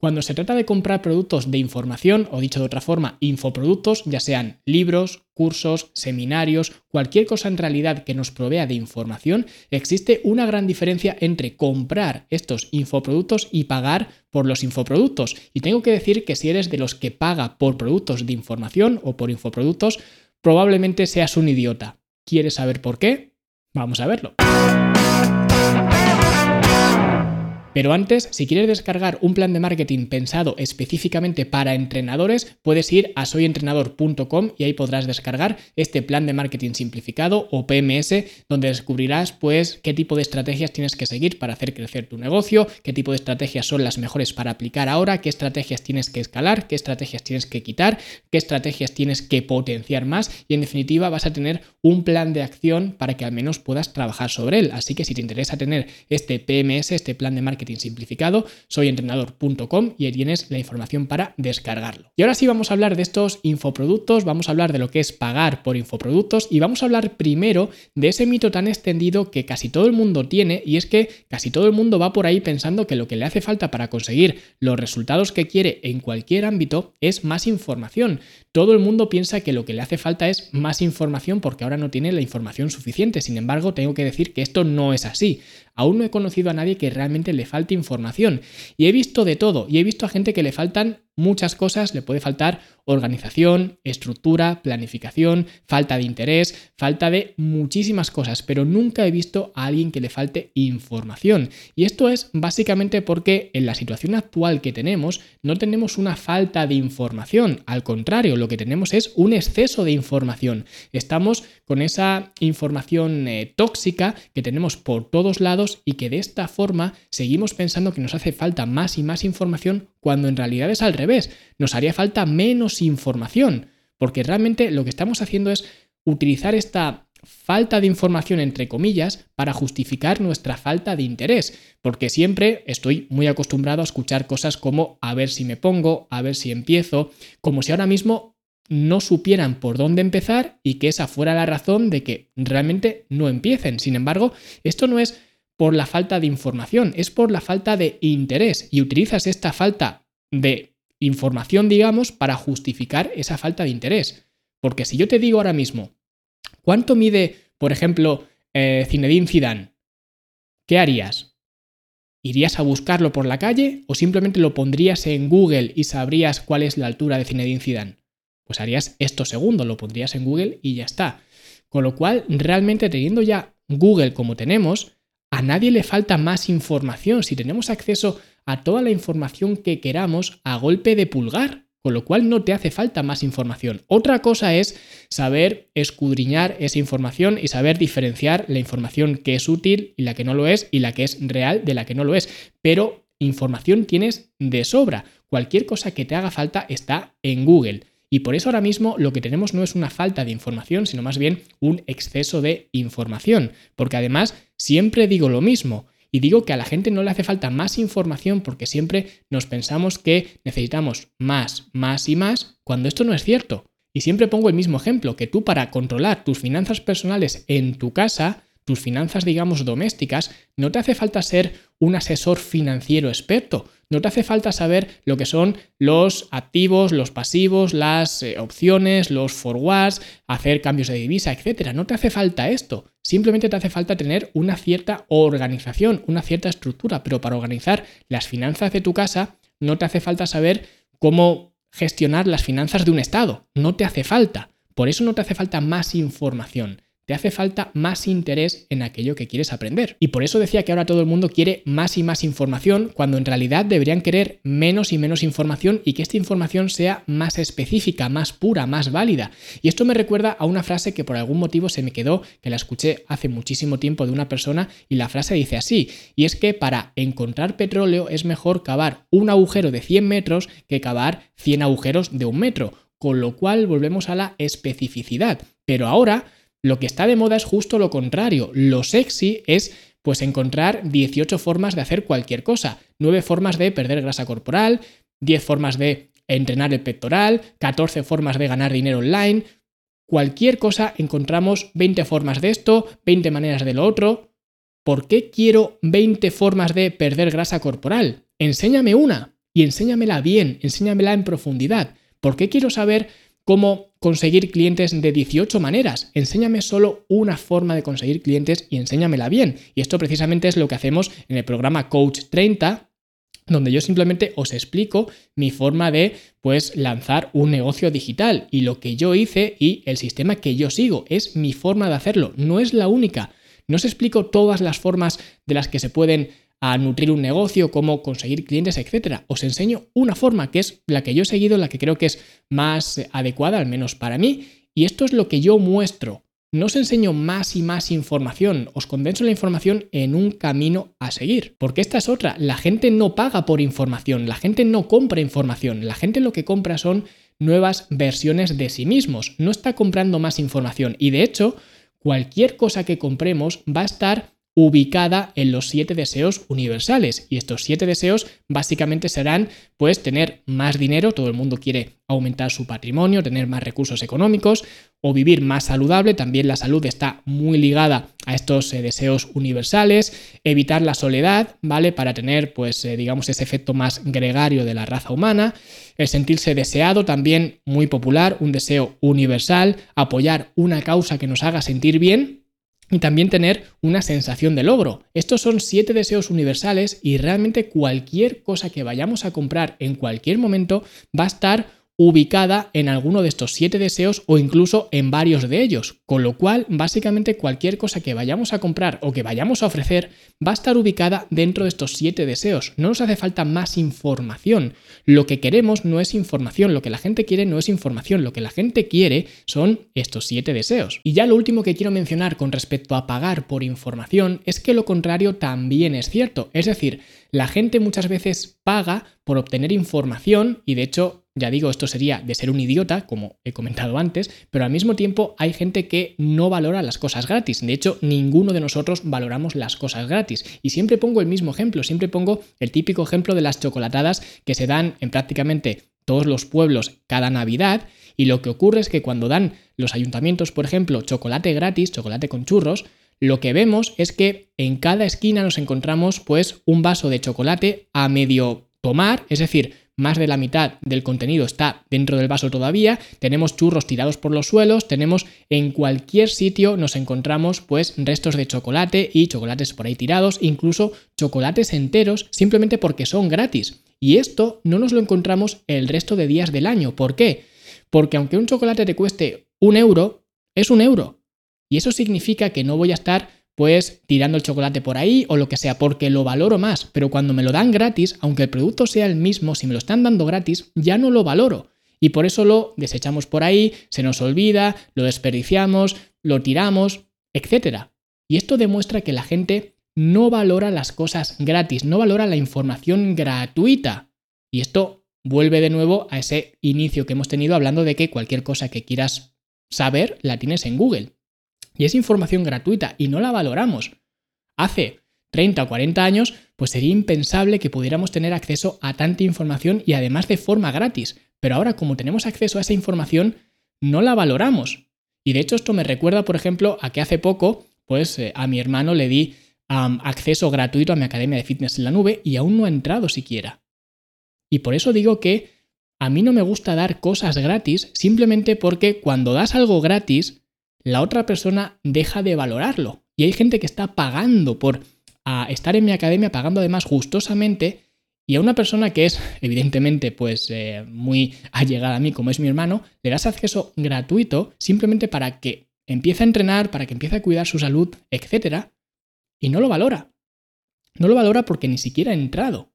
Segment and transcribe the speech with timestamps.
[0.00, 4.18] Cuando se trata de comprar productos de información, o dicho de otra forma, infoproductos, ya
[4.18, 10.46] sean libros, cursos, seminarios, cualquier cosa en realidad que nos provea de información, existe una
[10.46, 15.36] gran diferencia entre comprar estos infoproductos y pagar por los infoproductos.
[15.52, 19.00] Y tengo que decir que si eres de los que paga por productos de información
[19.02, 19.98] o por infoproductos,
[20.40, 21.98] probablemente seas un idiota.
[22.24, 23.34] ¿Quieres saber por qué?
[23.74, 24.34] Vamos a verlo.
[27.72, 33.12] Pero antes, si quieres descargar un plan de marketing pensado específicamente para entrenadores, puedes ir
[33.14, 39.32] a soyentrenador.com y ahí podrás descargar este plan de marketing simplificado o PMS, donde descubrirás
[39.32, 43.12] pues qué tipo de estrategias tienes que seguir para hacer crecer tu negocio, qué tipo
[43.12, 47.22] de estrategias son las mejores para aplicar ahora, qué estrategias tienes que escalar, qué estrategias
[47.22, 47.98] tienes que quitar,
[48.30, 52.42] qué estrategias tienes que potenciar más y en definitiva vas a tener un plan de
[52.42, 54.70] acción para que al menos puedas trabajar sobre él.
[54.72, 59.94] Así que si te interesa tener este PMS, este plan de marketing marketing simplificado, soyentrenador.com
[59.98, 62.10] y ahí tienes la información para descargarlo.
[62.16, 65.00] Y ahora sí vamos a hablar de estos infoproductos, vamos a hablar de lo que
[65.00, 69.44] es pagar por infoproductos y vamos a hablar primero de ese mito tan extendido que
[69.44, 72.40] casi todo el mundo tiene y es que casi todo el mundo va por ahí
[72.40, 76.46] pensando que lo que le hace falta para conseguir los resultados que quiere en cualquier
[76.46, 78.20] ámbito es más información.
[78.52, 81.76] Todo el mundo piensa que lo que le hace falta es más información porque ahora
[81.76, 83.20] no tiene la información suficiente.
[83.20, 85.40] Sin embargo, tengo que decir que esto no es así.
[85.80, 88.42] Aún no he conocido a nadie que realmente le falte información.
[88.76, 89.66] Y he visto de todo.
[89.66, 94.62] Y he visto a gente que le faltan muchas cosas, le puede faltar organización, estructura,
[94.62, 100.00] planificación, falta de interés, falta de muchísimas cosas, pero nunca he visto a alguien que
[100.00, 101.50] le falte información.
[101.76, 106.66] Y esto es básicamente porque en la situación actual que tenemos no tenemos una falta
[106.66, 110.64] de información, al contrario, lo que tenemos es un exceso de información.
[110.92, 116.48] Estamos con esa información eh, tóxica que tenemos por todos lados y que de esta
[116.48, 120.82] forma seguimos pensando que nos hace falta más y más información cuando en realidad es
[120.82, 123.66] al revés, nos haría falta menos información,
[123.98, 125.64] porque realmente lo que estamos haciendo es
[126.04, 132.64] utilizar esta falta de información, entre comillas, para justificar nuestra falta de interés, porque siempre
[132.66, 136.50] estoy muy acostumbrado a escuchar cosas como a ver si me pongo, a ver si
[136.50, 138.38] empiezo, como si ahora mismo
[138.68, 143.28] no supieran por dónde empezar y que esa fuera la razón de que realmente no
[143.28, 143.80] empiecen.
[143.80, 144.32] Sin embargo,
[144.62, 145.20] esto no es
[145.60, 150.06] por la falta de información, es por la falta de interés y utilizas esta falta
[150.30, 154.24] de información, digamos, para justificar esa falta de interés.
[154.62, 155.90] Porque si yo te digo ahora mismo,
[156.62, 159.74] ¿cuánto mide, por ejemplo, eh, Zinedine Zidane?
[160.66, 161.36] ¿Qué harías?
[162.22, 166.62] ¿Irías a buscarlo por la calle o simplemente lo pondrías en Google y sabrías cuál
[166.62, 167.96] es la altura de Zinedine Zidane?
[168.44, 171.20] Pues harías esto segundo, lo pondrías en Google y ya está.
[171.68, 174.96] Con lo cual, realmente teniendo ya Google como tenemos,
[175.30, 180.40] a nadie le falta más información si tenemos acceso a toda la información que queramos
[180.44, 183.82] a golpe de pulgar, con lo cual no te hace falta más información.
[183.86, 189.94] Otra cosa es saber escudriñar esa información y saber diferenciar la información que es útil
[189.96, 192.04] y la que no lo es y la que es real de la que no
[192.04, 192.28] lo es.
[192.60, 195.04] Pero información tienes de sobra.
[195.28, 197.84] Cualquier cosa que te haga falta está en Google.
[198.10, 201.02] Y por eso ahora mismo lo que tenemos no es una falta de información, sino
[201.02, 203.52] más bien un exceso de información.
[203.76, 205.86] Porque además siempre digo lo mismo.
[206.12, 209.46] Y digo que a la gente no le hace falta más información porque siempre nos
[209.46, 213.64] pensamos que necesitamos más, más y más, cuando esto no es cierto.
[213.92, 217.92] Y siempre pongo el mismo ejemplo, que tú para controlar tus finanzas personales en tu
[217.92, 223.68] casa, tus finanzas, digamos, domésticas, no te hace falta ser un asesor financiero experto.
[223.88, 229.10] No te hace falta saber lo que son los activos, los pasivos, las eh, opciones,
[229.10, 231.72] los forwards, hacer cambios de divisa, etc.
[231.74, 232.84] No te hace falta esto.
[233.02, 237.02] Simplemente te hace falta tener una cierta organización, una cierta estructura.
[237.02, 240.68] Pero para organizar las finanzas de tu casa, no te hace falta saber
[241.00, 243.48] cómo gestionar las finanzas de un Estado.
[243.54, 244.50] No te hace falta.
[244.74, 249.16] Por eso no te hace falta más información te hace falta más interés en aquello
[249.16, 249.96] que quieres aprender.
[249.98, 253.18] Y por eso decía que ahora todo el mundo quiere más y más información, cuando
[253.18, 258.08] en realidad deberían querer menos y menos información y que esta información sea más específica,
[258.08, 259.32] más pura, más válida.
[259.60, 262.50] Y esto me recuerda a una frase que por algún motivo se me quedó, que
[262.50, 266.36] la escuché hace muchísimo tiempo de una persona y la frase dice así, y es
[266.36, 271.62] que para encontrar petróleo es mejor cavar un agujero de 100 metros que cavar 100
[271.62, 275.40] agujeros de un metro, con lo cual volvemos a la especificidad.
[275.64, 276.26] Pero ahora
[276.62, 278.50] lo que está de moda es justo lo contrario.
[278.54, 284.00] Lo sexy es pues encontrar 18 formas de hacer cualquier cosa, 9 formas de perder
[284.02, 284.80] grasa corporal,
[285.20, 289.44] 10 formas de entrenar el pectoral, 14 formas de ganar dinero online.
[290.06, 294.32] Cualquier cosa encontramos 20 formas de esto, 20 maneras de lo otro.
[294.84, 298.24] ¿Por qué quiero 20 formas de perder grasa corporal?
[298.38, 299.36] Enséñame una.
[299.52, 301.94] y enséñamela bien, enséñamela en profundidad.
[302.20, 303.08] ¿Por qué quiero saber
[303.50, 306.12] cómo conseguir clientes de 18 maneras.
[306.14, 309.56] Enséñame solo una forma de conseguir clientes y enséñamela bien.
[309.74, 312.92] Y esto precisamente es lo que hacemos en el programa Coach 30,
[313.48, 318.78] donde yo simplemente os explico mi forma de pues lanzar un negocio digital y lo
[318.78, 322.60] que yo hice y el sistema que yo sigo es mi forma de hacerlo, no
[322.60, 323.32] es la única.
[323.66, 326.30] No os explico todas las formas de las que se pueden
[326.60, 329.22] a nutrir un negocio, cómo conseguir clientes, etc.
[329.26, 332.06] Os enseño una forma que es la que yo he seguido, la que creo que
[332.06, 336.24] es más adecuada, al menos para mí, y esto es lo que yo muestro.
[336.52, 341.12] No os enseño más y más información, os condenso la información en un camino a
[341.12, 341.54] seguir.
[341.58, 345.86] Porque esta es otra, la gente no paga por información, la gente no compra información,
[345.86, 347.04] la gente lo que compra son
[347.38, 351.56] nuevas versiones de sí mismos, no está comprando más información y de hecho
[351.98, 357.26] cualquier cosa que compremos va a estar ubicada en los siete deseos universales.
[357.30, 362.50] Y estos siete deseos básicamente serán pues tener más dinero, todo el mundo quiere aumentar
[362.50, 364.64] su patrimonio, tener más recursos económicos
[365.00, 370.12] o vivir más saludable, también la salud está muy ligada a estos eh, deseos universales,
[370.44, 371.92] evitar la soledad, ¿vale?
[371.92, 375.54] Para tener pues eh, digamos ese efecto más gregario de la raza humana,
[375.96, 381.62] el sentirse deseado también muy popular, un deseo universal, apoyar una causa que nos haga
[381.62, 382.39] sentir bien,
[382.90, 385.02] y también tener una sensación de logro.
[385.14, 390.38] Estos son siete deseos universales y realmente cualquier cosa que vayamos a comprar en cualquier
[390.38, 390.84] momento
[391.18, 395.60] va a estar ubicada en alguno de estos siete deseos o incluso en varios de
[395.60, 399.66] ellos, con lo cual básicamente cualquier cosa que vayamos a comprar o que vayamos a
[399.66, 400.08] ofrecer
[400.42, 402.72] va a estar ubicada dentro de estos siete deseos.
[402.78, 404.72] No nos hace falta más información.
[405.04, 408.32] Lo que queremos no es información, lo que la gente quiere no es información, lo
[408.32, 411.02] que la gente quiere son estos siete deseos.
[411.04, 414.72] Y ya lo último que quiero mencionar con respecto a pagar por información es que
[414.72, 417.00] lo contrario también es cierto, es decir,
[417.30, 422.20] la gente muchas veces paga por obtener información y de hecho ya digo, esto sería
[422.20, 426.14] de ser un idiota, como he comentado antes, pero al mismo tiempo hay gente que
[426.18, 427.64] no valora las cosas gratis.
[427.64, 430.44] De hecho, ninguno de nosotros valoramos las cosas gratis.
[430.62, 434.54] Y siempre pongo el mismo ejemplo, siempre pongo el típico ejemplo de las chocolatadas que
[434.54, 437.86] se dan en prácticamente todos los pueblos cada Navidad.
[438.16, 442.28] Y lo que ocurre es que cuando dan los ayuntamientos, por ejemplo, chocolate gratis, chocolate
[442.28, 442.86] con churros,
[443.20, 447.88] lo que vemos es que en cada esquina nos encontramos pues un vaso de chocolate
[447.92, 452.50] a medio tomar, es decir, más de la mitad del contenido está dentro del vaso
[452.50, 458.36] todavía, tenemos churros tirados por los suelos, tenemos en cualquier sitio nos encontramos pues restos
[458.36, 463.84] de chocolate y chocolates por ahí tirados, incluso chocolates enteros simplemente porque son gratis.
[464.00, 466.96] Y esto no nos lo encontramos el resto de días del año.
[466.96, 467.44] ¿Por qué?
[467.90, 470.24] Porque aunque un chocolate te cueste un euro,
[470.54, 471.20] es un euro.
[471.68, 473.28] Y eso significa que no voy a estar
[473.60, 476.86] pues tirando el chocolate por ahí o lo que sea, porque lo valoro más.
[476.86, 479.78] Pero cuando me lo dan gratis, aunque el producto sea el mismo, si me lo
[479.78, 481.68] están dando gratis, ya no lo valoro.
[482.00, 487.00] Y por eso lo desechamos por ahí, se nos olvida, lo desperdiciamos, lo tiramos,
[487.34, 487.88] etc.
[488.28, 493.14] Y esto demuestra que la gente no valora las cosas gratis, no valora la información
[493.14, 494.08] gratuita.
[494.50, 498.42] Y esto vuelve de nuevo a ese inicio que hemos tenido hablando de que cualquier
[498.42, 499.36] cosa que quieras
[499.68, 501.19] saber la tienes en Google.
[501.80, 503.92] Y es información gratuita y no la valoramos.
[504.58, 505.00] Hace
[505.30, 509.94] 30 o 40 años, pues sería impensable que pudiéramos tener acceso a tanta información y
[509.94, 511.18] además de forma gratis.
[511.40, 513.36] Pero ahora como tenemos acceso a esa información,
[513.80, 514.88] no la valoramos.
[515.24, 518.46] Y de hecho esto me recuerda, por ejemplo, a que hace poco, pues eh, a
[518.46, 522.36] mi hermano le di acceso gratuito a mi academia de fitness en la nube y
[522.36, 523.62] aún no ha entrado siquiera.
[524.50, 525.48] Y por eso digo que
[525.98, 530.39] a mí no me gusta dar cosas gratis simplemente porque cuando das algo gratis,
[530.82, 533.04] la otra persona deja de valorarlo.
[533.16, 534.80] Y hay gente que está pagando por
[535.48, 537.82] estar en mi academia, pagando además gustosamente,
[538.26, 542.38] y a una persona que es evidentemente pues eh, muy allegada a mí, como es
[542.38, 547.16] mi hermano, le das acceso gratuito simplemente para que empiece a entrenar, para que empiece
[547.16, 548.68] a cuidar su salud, etc.
[549.40, 550.12] Y no lo valora.
[550.96, 552.72] No lo valora porque ni siquiera ha entrado.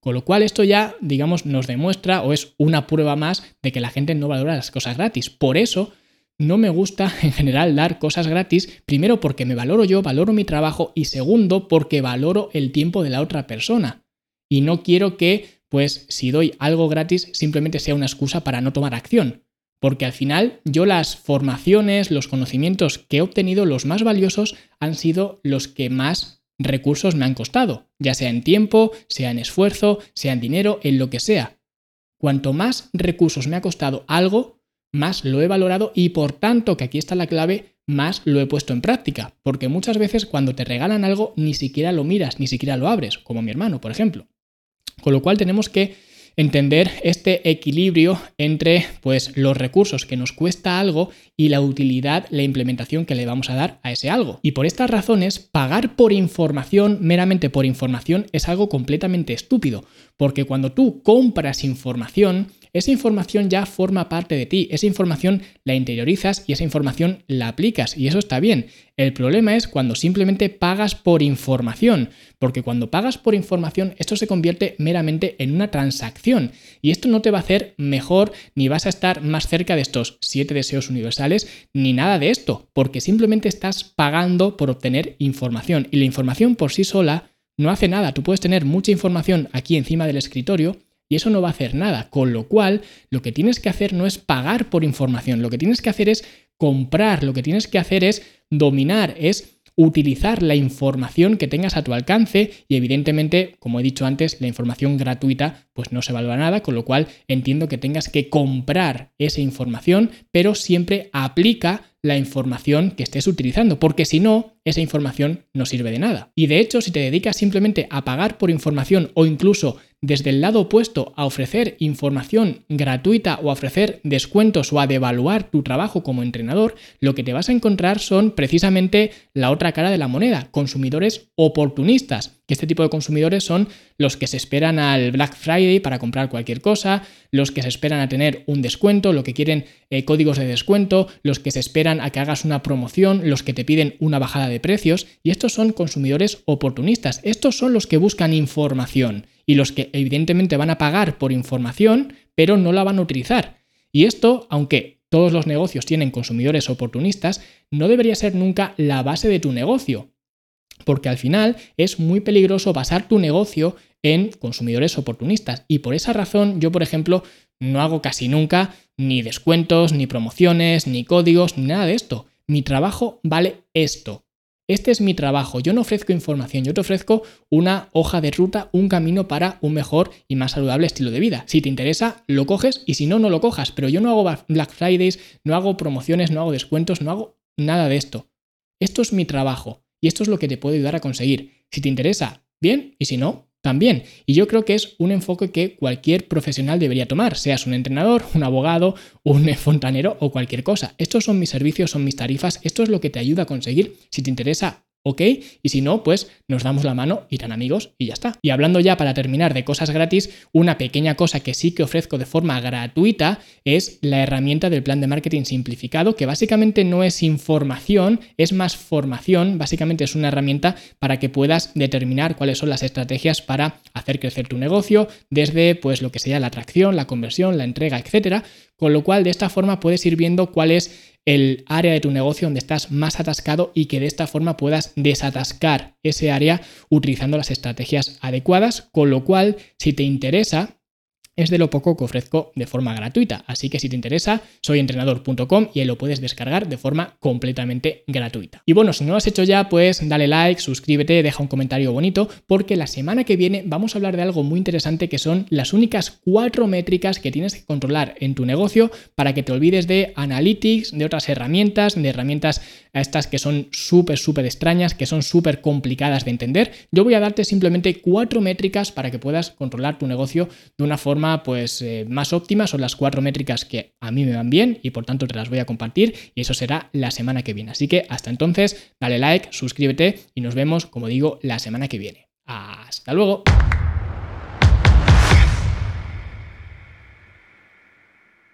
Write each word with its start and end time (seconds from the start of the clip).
Con 0.00 0.14
lo 0.14 0.24
cual 0.24 0.42
esto 0.42 0.64
ya, 0.64 0.94
digamos, 1.00 1.46
nos 1.46 1.66
demuestra 1.66 2.22
o 2.22 2.32
es 2.32 2.54
una 2.58 2.86
prueba 2.86 3.16
más 3.16 3.56
de 3.62 3.72
que 3.72 3.80
la 3.80 3.90
gente 3.90 4.14
no 4.14 4.28
valora 4.28 4.56
las 4.56 4.70
cosas 4.70 4.96
gratis. 4.96 5.28
Por 5.28 5.56
eso 5.56 5.92
no 6.38 6.58
me 6.58 6.70
gusta 6.70 7.12
en 7.22 7.32
general 7.32 7.76
dar 7.76 7.98
cosas 7.98 8.26
gratis, 8.26 8.82
primero 8.86 9.20
porque 9.20 9.44
me 9.44 9.54
valoro 9.54 9.84
yo, 9.84 10.02
valoro 10.02 10.32
mi 10.32 10.44
trabajo 10.44 10.92
y 10.94 11.06
segundo 11.06 11.68
porque 11.68 12.00
valoro 12.00 12.50
el 12.52 12.72
tiempo 12.72 13.02
de 13.02 13.10
la 13.10 13.20
otra 13.20 13.46
persona. 13.46 14.04
Y 14.48 14.60
no 14.60 14.82
quiero 14.82 15.16
que, 15.16 15.62
pues, 15.68 16.06
si 16.08 16.30
doy 16.30 16.54
algo 16.58 16.88
gratis, 16.88 17.30
simplemente 17.32 17.78
sea 17.78 17.94
una 17.94 18.06
excusa 18.06 18.44
para 18.44 18.60
no 18.60 18.72
tomar 18.72 18.94
acción. 18.94 19.42
Porque 19.80 20.06
al 20.06 20.12
final 20.12 20.60
yo 20.64 20.86
las 20.86 21.16
formaciones, 21.16 22.10
los 22.10 22.28
conocimientos 22.28 22.98
que 22.98 23.18
he 23.18 23.22
obtenido, 23.22 23.66
los 23.66 23.84
más 23.84 24.02
valiosos, 24.02 24.56
han 24.80 24.94
sido 24.94 25.40
los 25.42 25.68
que 25.68 25.90
más 25.90 26.42
recursos 26.58 27.14
me 27.14 27.24
han 27.24 27.34
costado, 27.34 27.90
ya 27.98 28.14
sea 28.14 28.30
en 28.30 28.42
tiempo, 28.42 28.92
sea 29.08 29.30
en 29.30 29.38
esfuerzo, 29.38 29.98
sea 30.14 30.32
en 30.32 30.40
dinero, 30.40 30.80
en 30.82 30.98
lo 30.98 31.10
que 31.10 31.20
sea. 31.20 31.58
Cuanto 32.18 32.52
más 32.52 32.88
recursos 32.92 33.48
me 33.48 33.56
ha 33.56 33.60
costado 33.60 34.04
algo, 34.08 34.53
más 34.94 35.24
lo 35.24 35.42
he 35.42 35.48
valorado 35.48 35.92
y 35.94 36.10
por 36.10 36.32
tanto, 36.32 36.76
que 36.76 36.84
aquí 36.84 36.98
está 36.98 37.14
la 37.16 37.26
clave, 37.26 37.74
más 37.86 38.22
lo 38.24 38.40
he 38.40 38.46
puesto 38.46 38.72
en 38.72 38.80
práctica. 38.80 39.34
Porque 39.42 39.68
muchas 39.68 39.98
veces 39.98 40.24
cuando 40.24 40.54
te 40.54 40.64
regalan 40.64 41.04
algo 41.04 41.34
ni 41.36 41.52
siquiera 41.52 41.92
lo 41.92 42.04
miras, 42.04 42.40
ni 42.40 42.46
siquiera 42.46 42.76
lo 42.76 42.88
abres, 42.88 43.18
como 43.18 43.42
mi 43.42 43.50
hermano, 43.50 43.80
por 43.80 43.90
ejemplo. 43.90 44.26
Con 45.02 45.12
lo 45.12 45.20
cual 45.20 45.36
tenemos 45.36 45.68
que 45.68 45.96
entender 46.36 46.90
este 47.02 47.48
equilibrio 47.48 48.20
entre 48.38 48.86
pues 49.00 49.36
los 49.36 49.56
recursos 49.56 50.06
que 50.06 50.16
nos 50.16 50.32
cuesta 50.32 50.80
algo 50.80 51.10
y 51.36 51.48
la 51.48 51.60
utilidad, 51.60 52.26
la 52.30 52.42
implementación 52.42 53.04
que 53.04 53.14
le 53.14 53.26
vamos 53.26 53.50
a 53.50 53.54
dar 53.54 53.80
a 53.82 53.92
ese 53.92 54.10
algo. 54.10 54.40
Y 54.42 54.52
por 54.52 54.66
estas 54.66 54.90
razones, 54.90 55.38
pagar 55.38 55.96
por 55.96 56.12
información, 56.12 56.98
meramente 57.00 57.50
por 57.50 57.66
información, 57.66 58.26
es 58.32 58.48
algo 58.48 58.68
completamente 58.68 59.32
estúpido, 59.32 59.84
porque 60.16 60.44
cuando 60.44 60.72
tú 60.72 61.02
compras 61.02 61.64
información, 61.64 62.48
esa 62.74 62.90
información 62.90 63.48
ya 63.48 63.64
forma 63.66 64.08
parte 64.08 64.34
de 64.34 64.46
ti, 64.46 64.68
esa 64.70 64.86
información 64.86 65.42
la 65.64 65.74
interiorizas 65.74 66.44
y 66.46 66.52
esa 66.52 66.64
información 66.64 67.22
la 67.28 67.48
aplicas 67.48 67.96
y 67.96 68.08
eso 68.08 68.18
está 68.18 68.40
bien. 68.40 68.66
El 68.96 69.12
problema 69.12 69.56
es 69.56 69.68
cuando 69.68 69.94
simplemente 69.94 70.50
pagas 70.50 70.96
por 70.96 71.22
información, 71.22 72.10
porque 72.40 72.62
cuando 72.62 72.90
pagas 72.90 73.16
por 73.16 73.34
información 73.34 73.94
esto 73.98 74.16
se 74.16 74.26
convierte 74.26 74.74
meramente 74.78 75.36
en 75.38 75.54
una 75.54 75.70
transacción 75.70 76.50
y 76.82 76.90
esto 76.90 77.08
no 77.08 77.22
te 77.22 77.30
va 77.30 77.38
a 77.38 77.42
hacer 77.42 77.74
mejor 77.78 78.32
ni 78.56 78.66
vas 78.68 78.86
a 78.86 78.90
estar 78.90 79.22
más 79.22 79.46
cerca 79.46 79.76
de 79.76 79.82
estos 79.82 80.18
siete 80.20 80.52
deseos 80.52 80.90
universales 80.90 81.48
ni 81.72 81.92
nada 81.92 82.18
de 82.18 82.30
esto, 82.30 82.68
porque 82.72 83.00
simplemente 83.00 83.48
estás 83.48 83.84
pagando 83.84 84.56
por 84.56 84.68
obtener 84.68 85.14
información 85.20 85.86
y 85.92 85.98
la 85.98 86.04
información 86.06 86.56
por 86.56 86.72
sí 86.72 86.82
sola 86.82 87.30
no 87.56 87.70
hace 87.70 87.86
nada. 87.86 88.12
Tú 88.12 88.24
puedes 88.24 88.40
tener 88.40 88.64
mucha 88.64 88.90
información 88.90 89.48
aquí 89.52 89.76
encima 89.76 90.08
del 90.08 90.16
escritorio 90.16 90.76
y 91.14 91.16
eso 91.16 91.30
no 91.30 91.40
va 91.40 91.46
a 91.46 91.52
hacer 91.52 91.76
nada. 91.76 92.10
Con 92.10 92.32
lo 92.32 92.48
cual, 92.48 92.82
lo 93.08 93.22
que 93.22 93.30
tienes 93.30 93.60
que 93.60 93.68
hacer 93.68 93.92
no 93.92 94.04
es 94.04 94.18
pagar 94.18 94.68
por 94.68 94.82
información, 94.82 95.42
lo 95.42 95.50
que 95.50 95.58
tienes 95.58 95.80
que 95.80 95.90
hacer 95.90 96.08
es 96.08 96.24
comprar, 96.56 97.22
lo 97.22 97.32
que 97.32 97.44
tienes 97.44 97.68
que 97.68 97.78
hacer 97.78 98.02
es 98.02 98.22
dominar, 98.50 99.14
es 99.16 99.60
utilizar 99.76 100.42
la 100.42 100.56
información 100.56 101.36
que 101.36 101.46
tengas 101.46 101.76
a 101.76 101.84
tu 101.84 101.94
alcance 101.94 102.50
y 102.66 102.74
evidentemente, 102.74 103.54
como 103.60 103.78
he 103.78 103.84
dicho 103.84 104.06
antes, 104.06 104.40
la 104.40 104.48
información 104.48 104.96
gratuita 104.96 105.68
pues 105.72 105.92
no 105.92 106.02
se 106.02 106.12
valora 106.12 106.36
nada, 106.36 106.64
con 106.64 106.74
lo 106.74 106.84
cual 106.84 107.06
entiendo 107.28 107.68
que 107.68 107.78
tengas 107.78 108.08
que 108.08 108.28
comprar 108.28 109.12
esa 109.18 109.40
información, 109.40 110.10
pero 110.32 110.56
siempre 110.56 111.10
aplica 111.12 111.82
la 112.02 112.18
información 112.18 112.90
que 112.90 113.04
estés 113.04 113.28
utilizando, 113.28 113.78
porque 113.78 114.04
si 114.04 114.18
no, 114.18 114.53
esa 114.64 114.80
información 114.80 115.44
no 115.52 115.66
sirve 115.66 115.90
de 115.90 115.98
nada. 115.98 116.32
Y 116.34 116.46
de 116.46 116.58
hecho, 116.58 116.80
si 116.80 116.90
te 116.90 117.00
dedicas 117.00 117.36
simplemente 117.36 117.86
a 117.90 118.04
pagar 118.04 118.38
por 118.38 118.50
información 118.50 119.10
o 119.14 119.26
incluso 119.26 119.78
desde 120.06 120.30
el 120.30 120.42
lado 120.42 120.60
opuesto 120.60 121.14
a 121.16 121.24
ofrecer 121.24 121.76
información 121.78 122.64
gratuita 122.68 123.38
o 123.42 123.48
a 123.48 123.54
ofrecer 123.54 124.00
descuentos 124.04 124.70
o 124.72 124.80
a 124.80 124.86
devaluar 124.86 125.44
tu 125.50 125.62
trabajo 125.62 126.02
como 126.02 126.22
entrenador, 126.22 126.74
lo 127.00 127.14
que 127.14 127.24
te 127.24 127.32
vas 127.32 127.48
a 127.48 127.52
encontrar 127.52 127.98
son 128.00 128.32
precisamente 128.32 129.12
la 129.32 129.50
otra 129.50 129.72
cara 129.72 129.90
de 129.90 129.96
la 129.96 130.08
moneda, 130.08 130.48
consumidores 130.50 131.28
oportunistas, 131.36 132.42
que 132.46 132.52
este 132.52 132.66
tipo 132.66 132.82
de 132.82 132.90
consumidores 132.90 133.44
son 133.44 133.68
los 133.96 134.18
que 134.18 134.26
se 134.26 134.36
esperan 134.36 134.78
al 134.78 135.10
Black 135.12 135.34
Friday 135.34 135.80
para 135.80 135.98
comprar 135.98 136.28
cualquier 136.28 136.60
cosa, 136.60 137.02
los 137.30 137.50
que 137.50 137.62
se 137.62 137.68
esperan 137.68 138.00
a 138.00 138.08
tener 138.08 138.44
un 138.46 138.60
descuento, 138.60 139.14
los 139.14 139.24
que 139.24 139.32
quieren 139.32 139.64
eh, 139.88 140.04
códigos 140.04 140.36
de 140.36 140.46
descuento, 140.46 141.08
los 141.22 141.38
que 141.38 141.50
se 141.50 141.60
esperan 141.60 142.02
a 142.02 142.10
que 142.10 142.20
hagas 142.20 142.44
una 142.44 142.62
promoción, 142.62 143.30
los 143.30 143.42
que 143.42 143.54
te 143.54 143.64
piden 143.64 143.96
una 144.00 144.18
bajada 144.18 144.48
de 144.48 144.53
precios, 144.60 145.06
y 145.22 145.30
estos 145.30 145.52
son 145.52 145.72
consumidores 145.72 146.42
oportunistas, 146.44 147.20
estos 147.22 147.56
son 147.56 147.72
los 147.72 147.86
que 147.86 147.96
buscan 147.96 148.32
información 148.32 149.26
y 149.46 149.54
los 149.54 149.72
que 149.72 149.90
evidentemente 149.92 150.56
van 150.56 150.70
a 150.70 150.78
pagar 150.78 151.18
por 151.18 151.32
información, 151.32 152.14
pero 152.34 152.56
no 152.56 152.72
la 152.72 152.84
van 152.84 152.98
a 152.98 153.02
utilizar. 153.02 153.58
Y 153.92 154.04
esto, 154.06 154.46
aunque 154.50 155.02
todos 155.08 155.32
los 155.32 155.46
negocios 155.46 155.86
tienen 155.86 156.10
consumidores 156.10 156.68
oportunistas, 156.68 157.40
no 157.70 157.88
debería 157.88 158.16
ser 158.16 158.34
nunca 158.34 158.74
la 158.76 159.02
base 159.02 159.28
de 159.28 159.38
tu 159.38 159.52
negocio. 159.52 160.10
Porque 160.84 161.08
al 161.08 161.18
final 161.18 161.56
es 161.76 162.00
muy 162.00 162.20
peligroso 162.20 162.72
basar 162.72 163.06
tu 163.06 163.18
negocio 163.18 163.76
en 164.02 164.30
consumidores 164.32 164.98
oportunistas. 164.98 165.64
Y 165.68 165.78
por 165.78 165.94
esa 165.94 166.12
razón 166.12 166.60
yo, 166.60 166.72
por 166.72 166.82
ejemplo, 166.82 167.22
no 167.60 167.80
hago 167.80 168.02
casi 168.02 168.28
nunca 168.28 168.74
ni 168.96 169.22
descuentos, 169.22 169.92
ni 169.92 170.06
promociones, 170.06 170.86
ni 170.86 171.04
códigos, 171.04 171.56
ni 171.56 171.66
nada 171.66 171.86
de 171.86 171.94
esto. 171.94 172.26
Mi 172.46 172.62
trabajo 172.62 173.20
vale 173.22 173.62
esto. 173.72 174.23
Este 174.66 174.90
es 174.90 175.02
mi 175.02 175.12
trabajo, 175.12 175.60
yo 175.60 175.74
no 175.74 175.82
ofrezco 175.82 176.12
información, 176.12 176.64
yo 176.64 176.72
te 176.72 176.80
ofrezco 176.80 177.22
una 177.50 177.90
hoja 177.92 178.22
de 178.22 178.30
ruta, 178.30 178.70
un 178.72 178.88
camino 178.88 179.28
para 179.28 179.58
un 179.60 179.74
mejor 179.74 180.10
y 180.26 180.36
más 180.36 180.52
saludable 180.52 180.86
estilo 180.86 181.10
de 181.10 181.20
vida. 181.20 181.44
Si 181.46 181.60
te 181.60 181.68
interesa, 181.68 182.24
lo 182.28 182.46
coges 182.46 182.82
y 182.86 182.94
si 182.94 183.04
no, 183.04 183.18
no 183.18 183.28
lo 183.28 183.42
cojas, 183.42 183.72
pero 183.72 183.90
yo 183.90 184.00
no 184.00 184.08
hago 184.08 184.24
Black 184.48 184.70
Fridays, 184.70 185.18
no 185.44 185.54
hago 185.54 185.76
promociones, 185.76 186.30
no 186.30 186.40
hago 186.40 186.52
descuentos, 186.52 187.02
no 187.02 187.10
hago 187.10 187.38
nada 187.58 187.90
de 187.90 187.96
esto. 187.96 188.30
Esto 188.80 189.02
es 189.02 189.12
mi 189.12 189.26
trabajo 189.26 189.84
y 190.00 190.08
esto 190.08 190.22
es 190.22 190.30
lo 190.30 190.38
que 190.38 190.48
te 190.48 190.56
puede 190.56 190.76
ayudar 190.76 190.96
a 190.96 191.00
conseguir. 191.00 191.66
Si 191.70 191.82
te 191.82 191.90
interesa, 191.90 192.46
bien, 192.58 192.96
y 192.98 193.04
si 193.04 193.18
no, 193.18 193.50
también. 193.64 194.02
Y 194.26 194.34
yo 194.34 194.46
creo 194.46 194.66
que 194.66 194.74
es 194.74 194.94
un 194.98 195.10
enfoque 195.10 195.50
que 195.50 195.74
cualquier 195.74 196.28
profesional 196.28 196.78
debería 196.78 197.08
tomar, 197.08 197.38
seas 197.38 197.66
un 197.66 197.72
entrenador, 197.72 198.22
un 198.34 198.42
abogado, 198.42 198.94
un 199.22 199.48
fontanero 199.56 200.18
o 200.20 200.30
cualquier 200.30 200.62
cosa. 200.62 200.94
Estos 200.98 201.24
son 201.24 201.38
mis 201.38 201.48
servicios, 201.48 201.90
son 201.90 202.04
mis 202.04 202.14
tarifas, 202.14 202.60
esto 202.62 202.82
es 202.82 202.90
lo 202.90 203.00
que 203.00 203.08
te 203.08 203.20
ayuda 203.20 203.44
a 203.44 203.46
conseguir. 203.46 203.96
Si 204.10 204.20
te 204.20 204.28
interesa, 204.28 204.83
¿ok? 205.04 205.20
Y 205.62 205.68
si 205.68 205.80
no, 205.80 206.02
pues 206.02 206.30
nos 206.48 206.62
damos 206.62 206.82
la 206.82 206.94
mano, 206.94 207.26
irán 207.30 207.52
amigos 207.52 207.90
y 207.98 208.06
ya 208.06 208.14
está. 208.14 208.38
Y 208.42 208.50
hablando 208.50 208.80
ya 208.80 208.96
para 208.96 209.14
terminar 209.14 209.54
de 209.54 209.64
cosas 209.64 209.90
gratis, 209.90 210.30
una 210.52 210.78
pequeña 210.78 211.14
cosa 211.14 211.40
que 211.40 211.54
sí 211.54 211.72
que 211.72 211.84
ofrezco 211.84 212.18
de 212.18 212.26
forma 212.26 212.60
gratuita 212.60 213.38
es 213.64 213.98
la 214.00 214.22
herramienta 214.22 214.70
del 214.70 214.82
plan 214.82 215.00
de 215.00 215.06
marketing 215.06 215.44
simplificado, 215.44 216.16
que 216.16 216.26
básicamente 216.26 216.84
no 216.84 217.04
es 217.04 217.22
información, 217.22 218.20
es 218.36 218.52
más 218.52 218.76
formación, 218.76 219.58
básicamente 219.58 220.04
es 220.04 220.14
una 220.14 220.28
herramienta 220.28 220.76
para 220.98 221.18
que 221.18 221.28
puedas 221.28 221.72
determinar 221.74 222.36
cuáles 222.36 222.58
son 222.58 222.70
las 222.70 222.82
estrategias 222.82 223.42
para 223.42 223.80
hacer 223.92 224.18
crecer 224.18 224.48
tu 224.48 224.58
negocio, 224.58 225.08
desde 225.30 225.74
pues 225.74 226.02
lo 226.02 226.10
que 226.10 226.18
sea 226.18 226.40
la 226.40 226.48
atracción, 226.48 226.96
la 226.96 227.06
conversión, 227.06 227.58
la 227.58 227.64
entrega, 227.64 227.98
etcétera, 227.98 228.44
con 228.76 228.92
lo 228.92 229.04
cual 229.04 229.24
de 229.24 229.30
esta 229.30 229.48
forma 229.48 229.80
puedes 229.80 230.04
ir 230.06 230.16
viendo 230.16 230.52
cuál 230.52 230.70
es 230.70 231.14
el 231.24 231.64
área 231.66 231.92
de 231.92 232.00
tu 232.00 232.10
negocio 232.10 232.46
donde 232.46 232.58
estás 232.58 232.90
más 232.90 233.18
atascado 233.18 233.72
y 233.74 233.86
que 233.86 234.00
de 234.00 234.06
esta 234.06 234.26
forma 234.26 234.56
puedas 234.56 234.92
desatascar 234.96 235.96
ese 236.02 236.30
área 236.30 236.60
utilizando 236.90 237.36
las 237.36 237.50
estrategias 237.50 238.18
adecuadas, 238.20 238.82
con 238.92 239.10
lo 239.10 239.24
cual 239.24 239.56
si 239.78 239.92
te 239.92 240.02
interesa 240.02 240.76
es 241.36 241.50
de 241.50 241.58
lo 241.58 241.70
poco 241.70 241.96
que 241.96 242.04
ofrezco 242.04 242.52
de 242.54 242.66
forma 242.66 242.94
gratuita. 242.94 243.44
Así 243.46 243.68
que 243.68 243.80
si 243.80 243.88
te 243.88 243.96
interesa, 243.96 244.42
soyentrenador.com 244.60 245.68
y 245.74 245.80
ahí 245.80 245.86
lo 245.86 245.98
puedes 245.98 246.20
descargar 246.20 246.68
de 246.68 246.78
forma 246.78 247.16
completamente 247.20 248.04
gratuita. 248.06 248.62
Y 248.66 248.72
bueno, 248.72 248.92
si 248.92 249.04
no 249.04 249.10
lo 249.10 249.16
has 249.16 249.26
hecho 249.26 249.42
ya, 249.42 249.68
pues 249.68 250.06
dale 250.08 250.28
like, 250.28 250.60
suscríbete, 250.60 251.22
deja 251.22 251.42
un 251.42 251.48
comentario 251.48 251.92
bonito, 251.92 252.28
porque 252.46 252.76
la 252.76 252.86
semana 252.86 253.24
que 253.24 253.36
viene 253.36 253.62
vamos 253.66 253.94
a 253.94 253.98
hablar 253.98 254.16
de 254.16 254.22
algo 254.22 254.42
muy 254.42 254.58
interesante 254.58 255.08
que 255.08 255.18
son 255.18 255.46
las 255.50 255.72
únicas 255.72 256.20
cuatro 256.24 256.66
métricas 256.66 257.18
que 257.18 257.32
tienes 257.32 257.54
que 257.54 257.64
controlar 257.64 258.14
en 258.20 258.34
tu 258.34 258.46
negocio 258.46 258.90
para 259.14 259.34
que 259.34 259.42
te 259.42 259.52
olvides 259.52 259.86
de 259.86 260.12
analytics, 260.16 260.96
de 260.96 261.04
otras 261.04 261.28
herramientas, 261.28 261.94
de 261.94 262.08
herramientas 262.08 262.60
estas 262.92 263.26
que 263.26 263.38
son 263.38 263.68
súper, 263.72 264.18
súper 264.18 264.44
extrañas, 264.44 264.94
que 264.94 265.06
son 265.06 265.22
súper 265.22 265.60
complicadas 265.60 266.24
de 266.24 266.30
entender. 266.30 266.72
Yo 266.92 267.04
voy 267.04 267.14
a 267.14 267.20
darte 267.20 267.44
simplemente 267.44 268.00
cuatro 268.00 268.40
métricas 268.40 268.92
para 268.92 269.10
que 269.10 269.18
puedas 269.18 269.50
controlar 269.50 269.98
tu 269.98 270.06
negocio 270.06 270.48
de 270.78 270.84
una 270.84 270.98
pues 271.42 271.82
eh, 271.82 272.06
más 272.08 272.32
óptima. 272.32 272.66
Son 272.66 272.80
las 272.80 272.96
cuatro 272.96 273.22
métricas 273.22 273.64
que 273.64 273.94
a 274.00 274.10
mí 274.10 274.24
me 274.24 274.36
van 274.36 274.50
bien 274.50 274.78
y 274.82 274.90
por 274.90 275.04
tanto 275.04 275.26
te 275.26 275.34
las 275.34 275.48
voy 275.48 275.58
a 275.58 275.66
compartir 275.66 276.14
y 276.34 276.40
eso 276.42 276.54
será 276.54 276.90
la 276.92 277.10
semana 277.10 277.42
que 277.42 277.54
viene. 277.54 277.70
Así 277.70 277.88
que 277.88 278.06
hasta 278.08 278.30
entonces, 278.30 278.92
dale 279.00 279.18
like, 279.18 279.48
suscríbete 279.50 280.20
y 280.34 280.40
nos 280.40 280.54
vemos, 280.54 280.86
como 280.86 281.08
digo, 281.08 281.38
la 281.42 281.58
semana 281.58 281.88
que 281.88 281.98
viene. 281.98 282.28
Hasta 282.46 283.14
luego. 283.14 283.42